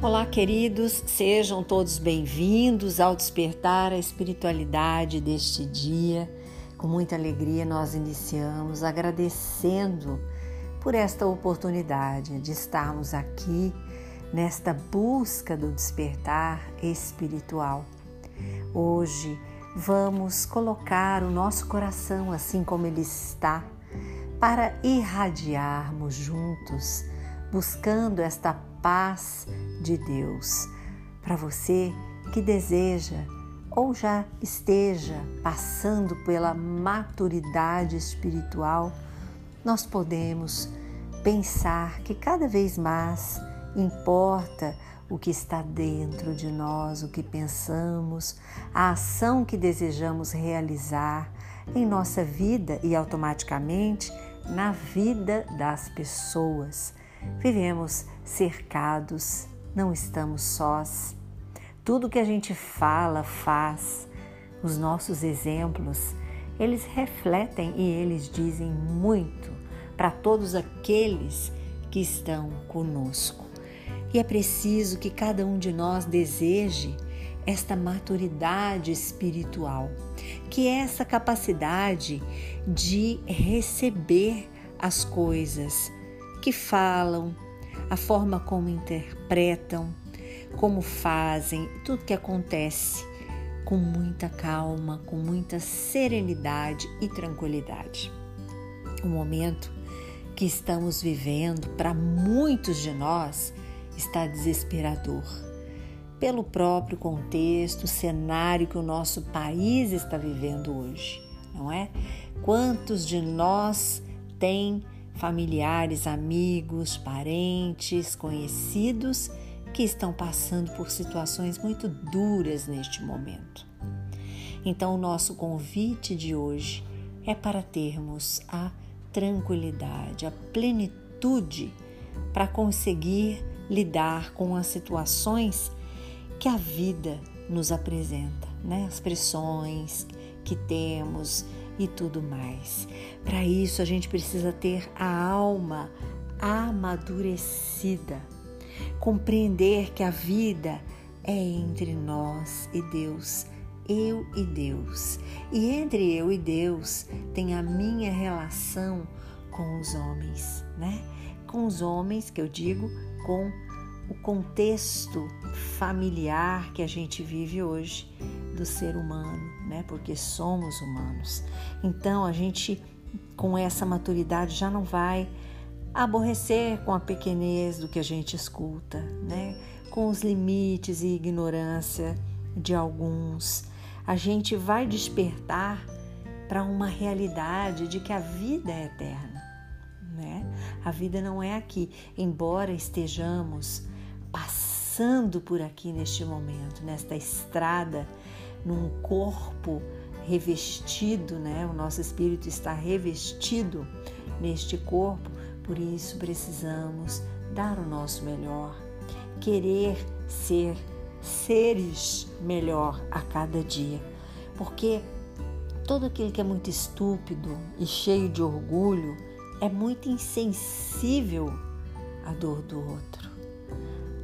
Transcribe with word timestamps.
Olá, 0.00 0.24
queridos, 0.24 1.02
sejam 1.08 1.64
todos 1.64 1.98
bem-vindos 1.98 3.00
ao 3.00 3.16
despertar 3.16 3.92
a 3.92 3.98
espiritualidade 3.98 5.20
deste 5.20 5.66
dia. 5.66 6.30
Com 6.76 6.86
muita 6.86 7.16
alegria, 7.16 7.64
nós 7.64 7.96
iniciamos 7.96 8.84
agradecendo 8.84 10.20
por 10.80 10.94
esta 10.94 11.26
oportunidade 11.26 12.38
de 12.38 12.52
estarmos 12.52 13.12
aqui 13.12 13.74
nesta 14.32 14.72
busca 14.72 15.56
do 15.56 15.72
despertar 15.72 16.60
espiritual. 16.80 17.84
Hoje 18.72 19.36
vamos 19.74 20.46
colocar 20.46 21.24
o 21.24 21.30
nosso 21.30 21.66
coração 21.66 22.30
assim 22.30 22.62
como 22.62 22.86
ele 22.86 23.00
está 23.00 23.64
para 24.38 24.78
irradiarmos 24.84 26.14
juntos, 26.14 27.04
buscando 27.50 28.20
esta 28.20 28.67
paz 28.82 29.46
de 29.82 29.96
Deus. 29.98 30.68
Para 31.22 31.36
você 31.36 31.92
que 32.32 32.40
deseja 32.40 33.24
ou 33.70 33.94
já 33.94 34.24
esteja 34.42 35.16
passando 35.42 36.16
pela 36.24 36.54
maturidade 36.54 37.96
espiritual, 37.96 38.92
nós 39.64 39.86
podemos 39.86 40.68
pensar 41.22 42.00
que 42.00 42.14
cada 42.14 42.48
vez 42.48 42.78
mais 42.78 43.40
importa 43.76 44.74
o 45.10 45.18
que 45.18 45.30
está 45.30 45.62
dentro 45.62 46.34
de 46.34 46.48
nós, 46.48 47.02
o 47.02 47.08
que 47.08 47.22
pensamos, 47.22 48.36
a 48.74 48.90
ação 48.90 49.44
que 49.44 49.56
desejamos 49.56 50.32
realizar 50.32 51.30
em 51.74 51.86
nossa 51.86 52.24
vida 52.24 52.78
e 52.82 52.94
automaticamente 52.94 54.12
na 54.46 54.72
vida 54.72 55.46
das 55.56 55.88
pessoas. 55.90 56.94
Vivemos 57.38 58.06
cercados, 58.24 59.46
não 59.74 59.92
estamos 59.92 60.42
sós. 60.42 61.16
Tudo 61.84 62.08
que 62.08 62.18
a 62.18 62.24
gente 62.24 62.54
fala, 62.54 63.22
faz, 63.22 64.08
os 64.62 64.76
nossos 64.76 65.22
exemplos, 65.22 66.14
eles 66.58 66.84
refletem 66.84 67.72
e 67.76 67.90
eles 67.90 68.28
dizem 68.28 68.70
muito 68.70 69.50
para 69.96 70.10
todos 70.10 70.54
aqueles 70.54 71.52
que 71.90 72.00
estão 72.00 72.50
conosco. 72.68 73.46
E 74.12 74.18
é 74.18 74.24
preciso 74.24 74.98
que 74.98 75.10
cada 75.10 75.46
um 75.46 75.58
de 75.58 75.72
nós 75.72 76.04
deseje 76.04 76.96
esta 77.46 77.74
maturidade 77.74 78.92
espiritual, 78.92 79.90
que 80.50 80.66
é 80.66 80.80
essa 80.80 81.04
capacidade 81.04 82.22
de 82.66 83.20
receber 83.26 84.48
as 84.78 85.04
coisas 85.04 85.90
que 86.40 86.52
falam, 86.52 87.34
a 87.90 87.96
forma 87.96 88.40
como 88.40 88.68
interpretam, 88.68 89.94
como 90.56 90.82
fazem, 90.82 91.68
tudo 91.84 92.04
que 92.04 92.12
acontece 92.12 93.06
com 93.64 93.76
muita 93.76 94.28
calma, 94.28 94.98
com 95.04 95.16
muita 95.16 95.60
serenidade 95.60 96.88
e 97.00 97.08
tranquilidade. 97.08 98.10
O 99.04 99.08
momento 99.08 99.70
que 100.34 100.44
estamos 100.44 101.02
vivendo, 101.02 101.68
para 101.76 101.92
muitos 101.92 102.78
de 102.78 102.92
nós, 102.92 103.52
está 103.96 104.26
desesperador. 104.26 105.24
Pelo 106.18 106.42
próprio 106.42 106.96
contexto, 106.96 107.86
cenário 107.86 108.66
que 108.66 108.78
o 108.78 108.82
nosso 108.82 109.22
país 109.22 109.92
está 109.92 110.16
vivendo 110.16 110.76
hoje, 110.76 111.22
não 111.54 111.70
é? 111.70 111.90
Quantos 112.42 113.06
de 113.06 113.20
nós 113.20 114.02
têm 114.38 114.82
familiares, 115.18 116.06
amigos, 116.06 116.96
parentes, 116.96 118.14
conhecidos 118.14 119.30
que 119.74 119.82
estão 119.82 120.12
passando 120.12 120.70
por 120.72 120.90
situações 120.90 121.58
muito 121.58 121.88
duras 121.88 122.66
neste 122.66 123.02
momento. 123.02 123.66
Então, 124.64 124.94
o 124.94 124.98
nosso 124.98 125.34
convite 125.34 126.14
de 126.14 126.34
hoje 126.34 126.84
é 127.26 127.34
para 127.34 127.62
termos 127.62 128.40
a 128.48 128.70
tranquilidade, 129.12 130.24
a 130.24 130.30
plenitude 130.52 131.72
para 132.32 132.46
conseguir 132.46 133.44
lidar 133.68 134.32
com 134.32 134.56
as 134.56 134.66
situações 134.66 135.70
que 136.38 136.48
a 136.48 136.56
vida 136.56 137.20
nos 137.48 137.72
apresenta, 137.72 138.48
né? 138.62 138.86
As 138.86 139.00
pressões 139.00 140.06
que 140.44 140.54
temos, 140.54 141.44
e 141.78 141.86
tudo 141.86 142.22
mais. 142.22 142.88
Para 143.24 143.44
isso, 143.44 143.80
a 143.80 143.84
gente 143.84 144.08
precisa 144.08 144.52
ter 144.52 144.90
a 144.94 145.22
alma 145.22 145.90
amadurecida, 146.40 148.20
compreender 149.00 149.92
que 149.92 150.02
a 150.02 150.10
vida 150.10 150.80
é 151.24 151.36
entre 151.36 151.94
nós 151.94 152.68
e 152.72 152.82
Deus, 152.82 153.46
eu 153.88 154.26
e 154.36 154.44
Deus. 154.44 155.18
E 155.52 155.70
entre 155.70 156.14
eu 156.14 156.32
e 156.32 156.38
Deus 156.38 157.06
tem 157.34 157.54
a 157.54 157.62
minha 157.62 158.12
relação 158.12 159.06
com 159.50 159.80
os 159.80 159.94
homens, 159.94 160.64
né? 160.76 161.02
Com 161.46 161.66
os 161.66 161.82
homens, 161.82 162.30
que 162.30 162.40
eu 162.40 162.48
digo, 162.48 162.90
com 163.26 163.50
o 164.08 164.14
contexto 164.22 165.28
familiar 165.78 166.72
que 166.72 166.82
a 166.82 166.86
gente 166.86 167.22
vive 167.22 167.62
hoje 167.62 168.10
do 168.56 168.64
ser 168.64 168.96
humano, 168.96 169.57
né? 169.68 169.84
Porque 169.86 170.16
somos 170.16 170.80
humanos. 170.80 171.44
Então 171.84 172.24
a 172.24 172.32
gente 172.32 172.82
com 173.36 173.56
essa 173.56 173.86
maturidade 173.86 174.54
já 174.54 174.68
não 174.68 174.82
vai 174.82 175.28
aborrecer 175.94 176.78
com 176.84 176.92
a 176.92 177.00
pequenez 177.00 177.78
do 177.78 177.88
que 177.88 177.98
a 177.98 178.02
gente 178.02 178.34
escuta, 178.34 179.00
né? 179.22 179.56
Com 179.90 180.08
os 180.08 180.22
limites 180.22 181.02
e 181.02 181.08
ignorância 181.08 182.14
de 182.56 182.74
alguns. 182.74 183.64
A 184.06 184.16
gente 184.16 184.56
vai 184.56 184.86
despertar 184.86 185.84
para 186.48 186.62
uma 186.62 186.86
realidade 186.86 187.86
de 187.88 188.00
que 188.00 188.12
a 188.12 188.18
vida 188.18 188.72
é 188.72 188.86
eterna, 188.86 189.42
né? 190.14 190.44
A 190.84 190.90
vida 190.90 191.20
não 191.20 191.42
é 191.42 191.56
aqui, 191.56 191.90
embora 192.16 192.72
estejamos 192.72 193.82
passando 194.32 195.40
por 195.40 195.60
aqui 195.60 195.92
neste 195.92 196.24
momento, 196.24 196.82
nesta 196.82 197.14
estrada, 197.14 198.06
num 198.64 198.90
corpo 199.02 199.82
revestido, 200.26 201.38
né? 201.38 201.66
O 201.70 201.74
nosso 201.74 202.00
espírito 202.00 202.48
está 202.48 202.72
revestido 202.72 203.86
neste 204.40 204.76
corpo, 204.78 205.30
por 205.62 205.78
isso 205.78 206.16
precisamos 206.18 207.22
dar 207.54 207.78
o 207.78 207.86
nosso 207.86 208.24
melhor, 208.24 208.76
querer 209.40 209.96
ser 210.26 210.76
seres 211.20 212.28
melhor 212.40 213.02
a 213.10 213.20
cada 213.20 213.62
dia, 213.62 214.00
porque 214.56 215.00
todo 215.86 216.06
aquele 216.06 216.30
que 216.30 216.40
é 216.40 216.44
muito 216.44 216.70
estúpido 216.70 217.56
e 217.78 217.86
cheio 217.86 218.28
de 218.28 218.42
orgulho 218.42 219.16
é 219.60 219.68
muito 219.68 220.08
insensível 220.08 221.52
à 222.24 222.32
dor 222.32 222.62
do 222.62 222.78
outro 222.78 223.28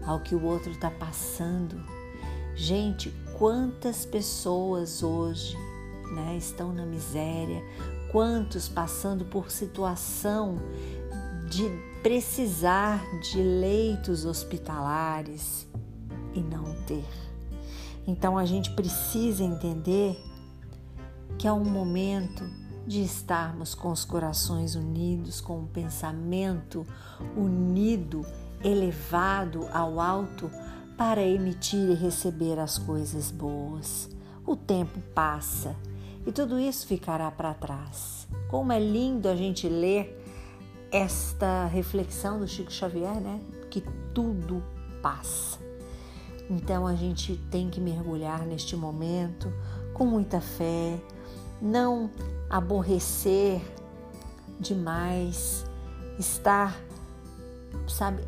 ao 0.07 0.21
que 0.21 0.35
o 0.35 0.43
outro 0.45 0.71
está 0.71 0.91
passando. 0.91 1.83
Gente, 2.55 3.13
quantas 3.39 4.07
pessoas 4.07 5.03
hoje 5.03 5.57
né, 6.15 6.37
estão 6.37 6.73
na 6.73 6.87
miséria, 6.87 7.63
quantos 8.11 8.69
passando 8.69 9.25
por 9.25 9.51
situação 9.51 10.59
de 11.49 11.69
precisar 12.03 13.03
de 13.21 13.43
leitos 13.43 14.25
hospitalares 14.25 15.67
e 16.35 16.41
não 16.41 16.65
ter. 16.87 17.05
Então 18.07 18.37
a 18.37 18.45
gente 18.45 18.71
precisa 18.73 19.43
entender 19.43 20.17
que 21.39 21.49
é 21.49 21.53
um 21.53 21.65
momento 21.65 22.45
de 22.87 23.03
estarmos 23.03 23.75
com 23.75 23.91
os 23.91 24.05
corações 24.05 24.75
unidos, 24.75 25.41
com 25.41 25.61
o 25.61 25.67
pensamento 25.67 26.87
unido 27.37 28.25
elevado 28.63 29.67
ao 29.73 30.01
alto 30.01 30.51
para 30.97 31.23
emitir 31.23 31.91
e 31.91 31.95
receber 31.95 32.59
as 32.59 32.79
coisas 32.79 33.31
boas. 33.31 34.09
O 34.47 34.55
tempo 34.55 35.01
passa 35.15 35.75
e 36.27 36.33
tudo 36.33 36.59
isso 36.59 36.87
ficará 36.87 37.31
para 37.31 37.55
trás. 37.55 38.27
Como 38.49 38.73
é 38.73 38.79
lindo 38.79 39.29
a 39.29 39.35
gente 39.35 39.69
ler 39.69 40.23
esta 40.93 41.67
reflexão 41.67 42.39
do 42.39 42.47
Chico 42.47 42.73
Xavier, 42.73 43.21
né? 43.21 43.41
Que 43.71 43.81
tudo 44.15 44.63
passa. 45.03 45.59
Então 46.49 46.87
a 46.87 46.95
gente 46.95 47.37
tem 47.51 47.69
que 47.69 47.81
mergulhar 47.81 48.47
neste 48.47 48.77
momento 48.77 49.53
com 49.93 50.05
muita 50.05 50.41
fé, 50.41 50.99
não 51.61 52.11
aborrecer 52.51 53.61
demais, 54.61 55.65
estar 56.19 56.77
sabe, 57.89 58.23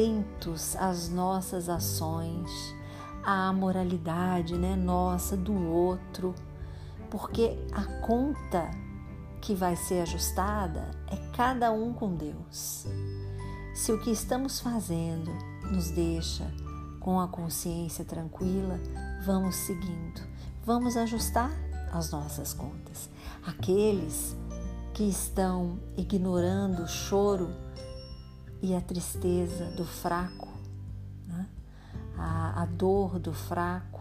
atentos 0.00 0.76
às 0.76 1.10
nossas 1.10 1.68
ações, 1.68 2.74
à 3.22 3.52
moralidade, 3.52 4.56
né, 4.56 4.74
nossa, 4.74 5.36
do 5.36 5.52
outro, 5.52 6.34
porque 7.10 7.58
a 7.72 7.84
conta 8.00 8.70
que 9.42 9.54
vai 9.54 9.76
ser 9.76 10.00
ajustada 10.00 10.90
é 11.06 11.16
cada 11.36 11.70
um 11.70 11.92
com 11.92 12.14
Deus. 12.14 12.86
Se 13.74 13.92
o 13.92 14.00
que 14.00 14.10
estamos 14.10 14.58
fazendo 14.60 15.30
nos 15.70 15.90
deixa 15.90 16.50
com 16.98 17.20
a 17.20 17.28
consciência 17.28 18.04
tranquila, 18.04 18.80
vamos 19.24 19.54
seguindo, 19.54 20.22
vamos 20.64 20.96
ajustar 20.96 21.50
as 21.92 22.10
nossas 22.10 22.54
contas. 22.54 23.10
Aqueles 23.46 24.34
que 24.94 25.04
estão 25.04 25.78
ignorando 25.96 26.84
o 26.84 26.88
choro 26.88 27.50
e 28.62 28.74
a 28.74 28.80
tristeza 28.80 29.66
do 29.70 29.84
fraco, 29.84 30.48
né? 31.26 31.46
a, 32.16 32.62
a 32.62 32.66
dor 32.66 33.18
do 33.18 33.32
fraco, 33.32 34.00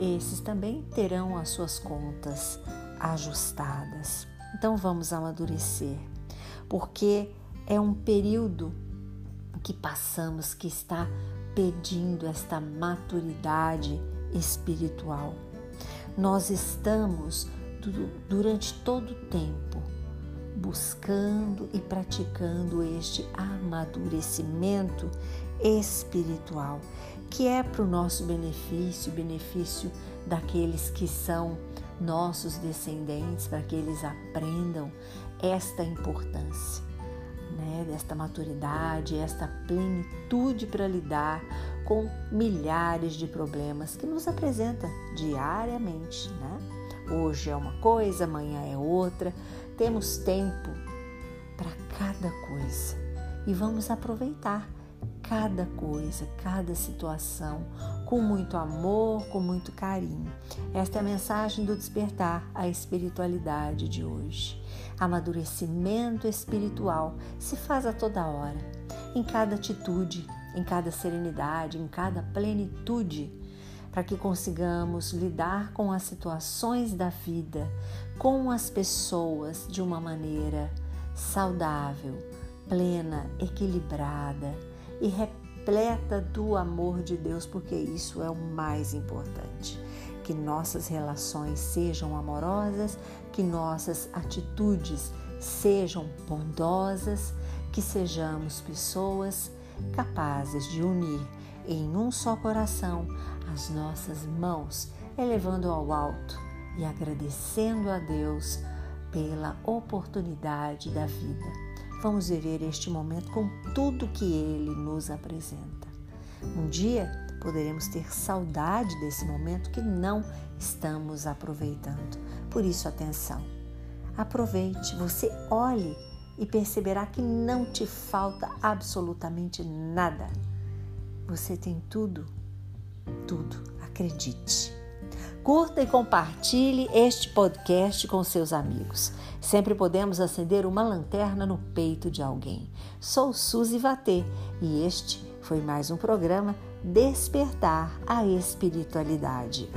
esses 0.00 0.40
também 0.40 0.82
terão 0.94 1.36
as 1.36 1.50
suas 1.50 1.78
contas 1.78 2.58
ajustadas. 2.98 4.26
Então 4.56 4.76
vamos 4.76 5.12
amadurecer, 5.12 5.98
porque 6.68 7.30
é 7.66 7.78
um 7.78 7.92
período 7.92 8.72
que 9.62 9.72
passamos 9.72 10.54
que 10.54 10.68
está 10.68 11.06
pedindo 11.54 12.26
esta 12.26 12.60
maturidade 12.60 14.00
espiritual. 14.32 15.34
Nós 16.16 16.50
estamos 16.50 17.48
durante 18.28 18.74
todo 18.82 19.12
o 19.12 19.26
tempo 19.26 19.73
buscando 20.54 21.68
e 21.72 21.80
praticando 21.80 22.82
este 22.82 23.26
amadurecimento 23.34 25.10
espiritual, 25.62 26.80
que 27.30 27.46
é 27.46 27.62
para 27.62 27.82
o 27.82 27.86
nosso 27.86 28.24
benefício, 28.24 29.12
benefício 29.12 29.90
daqueles 30.26 30.90
que 30.90 31.08
são 31.08 31.56
nossos 32.00 32.56
descendentes, 32.58 33.46
para 33.46 33.62
que 33.62 33.74
eles 33.74 34.02
aprendam 34.04 34.90
esta 35.42 35.82
importância, 35.82 36.82
né, 37.56 37.84
desta 37.88 38.14
maturidade, 38.14 39.16
esta 39.16 39.48
plenitude 39.66 40.66
para 40.66 40.86
lidar 40.86 41.42
com 41.84 42.08
milhares 42.32 43.14
de 43.14 43.26
problemas 43.26 43.96
que 43.96 44.06
nos 44.06 44.26
apresenta 44.26 44.88
diariamente, 45.16 46.28
né? 46.30 46.73
Hoje 47.10 47.50
é 47.50 47.56
uma 47.56 47.72
coisa, 47.80 48.24
amanhã 48.24 48.60
é 48.72 48.76
outra. 48.76 49.34
Temos 49.76 50.16
tempo 50.18 50.70
para 51.56 51.70
cada 51.98 52.30
coisa 52.46 52.96
e 53.46 53.52
vamos 53.52 53.90
aproveitar 53.90 54.68
cada 55.22 55.66
coisa, 55.76 56.26
cada 56.42 56.74
situação 56.74 57.66
com 58.06 58.20
muito 58.20 58.56
amor, 58.56 59.26
com 59.28 59.40
muito 59.40 59.72
carinho. 59.72 60.30
Esta 60.72 60.98
é 60.98 61.00
a 61.00 61.04
mensagem 61.04 61.64
do 61.64 61.76
despertar 61.76 62.48
a 62.54 62.68
espiritualidade 62.68 63.88
de 63.88 64.04
hoje. 64.04 64.62
Amadurecimento 64.98 66.28
espiritual 66.28 67.16
se 67.38 67.56
faz 67.56 67.86
a 67.86 67.92
toda 67.92 68.26
hora, 68.26 68.58
em 69.14 69.22
cada 69.22 69.56
atitude, 69.56 70.26
em 70.54 70.62
cada 70.62 70.90
serenidade, 70.90 71.78
em 71.78 71.88
cada 71.88 72.22
plenitude 72.22 73.32
para 73.94 74.02
que 74.02 74.16
consigamos 74.16 75.12
lidar 75.12 75.72
com 75.72 75.92
as 75.92 76.02
situações 76.02 76.92
da 76.92 77.10
vida, 77.10 77.70
com 78.18 78.50
as 78.50 78.68
pessoas 78.68 79.68
de 79.68 79.80
uma 79.80 80.00
maneira 80.00 80.68
saudável, 81.14 82.18
plena, 82.68 83.30
equilibrada 83.38 84.52
e 85.00 85.06
repleta 85.06 86.20
do 86.20 86.56
amor 86.56 87.04
de 87.04 87.16
Deus, 87.16 87.46
porque 87.46 87.76
isso 87.76 88.20
é 88.20 88.28
o 88.28 88.34
mais 88.34 88.94
importante. 88.94 89.78
Que 90.24 90.34
nossas 90.34 90.88
relações 90.88 91.60
sejam 91.60 92.16
amorosas, 92.16 92.98
que 93.30 93.44
nossas 93.44 94.08
atitudes 94.12 95.12
sejam 95.38 96.10
bondosas, 96.26 97.32
que 97.70 97.80
sejamos 97.80 98.60
pessoas 98.60 99.52
capazes 99.92 100.68
de 100.72 100.82
unir 100.82 101.24
em 101.66 101.96
um 101.96 102.10
só 102.10 102.36
coração 102.36 103.06
as 103.52 103.70
nossas 103.70 104.24
mãos, 104.26 104.90
elevando 105.16 105.70
ao 105.70 105.92
alto 105.92 106.38
e 106.76 106.84
agradecendo 106.84 107.90
a 107.90 107.98
Deus 107.98 108.58
pela 109.10 109.56
oportunidade 109.64 110.90
da 110.90 111.06
vida. 111.06 111.44
Vamos 112.02 112.28
viver 112.28 112.62
este 112.62 112.90
momento 112.90 113.30
com 113.30 113.48
tudo 113.74 114.08
que 114.08 114.24
Ele 114.24 114.74
nos 114.74 115.10
apresenta. 115.10 115.88
Um 116.56 116.68
dia 116.68 117.10
poderemos 117.40 117.88
ter 117.88 118.12
saudade 118.12 118.98
desse 119.00 119.24
momento 119.24 119.70
que 119.70 119.80
não 119.80 120.24
estamos 120.58 121.26
aproveitando. 121.26 122.18
Por 122.50 122.64
isso, 122.64 122.88
atenção. 122.88 123.42
Aproveite, 124.16 124.96
você 124.96 125.30
olhe 125.50 125.96
e 126.38 126.46
perceberá 126.46 127.06
que 127.06 127.22
não 127.22 127.64
te 127.64 127.86
falta 127.86 128.50
absolutamente 128.62 129.62
nada. 129.62 130.28
Você 131.26 131.56
tem 131.56 131.82
tudo 131.88 132.26
tudo, 133.26 133.56
acredite. 133.82 134.72
Curta 135.42 135.82
e 135.82 135.86
compartilhe 135.86 136.88
este 136.94 137.28
podcast 137.28 138.08
com 138.08 138.24
seus 138.24 138.52
amigos. 138.52 139.12
Sempre 139.40 139.74
podemos 139.74 140.18
acender 140.18 140.64
uma 140.64 140.82
lanterna 140.82 141.44
no 141.44 141.58
peito 141.74 142.10
de 142.10 142.22
alguém. 142.22 142.70
Sou 142.98 143.32
Suzy 143.34 143.78
Vatê 143.78 144.24
e 144.62 144.86
este 144.86 145.22
foi 145.42 145.60
mais 145.60 145.90
um 145.90 145.98
programa 145.98 146.56
Despertar 146.82 148.00
a 148.06 148.24
Espiritualidade. 148.26 149.68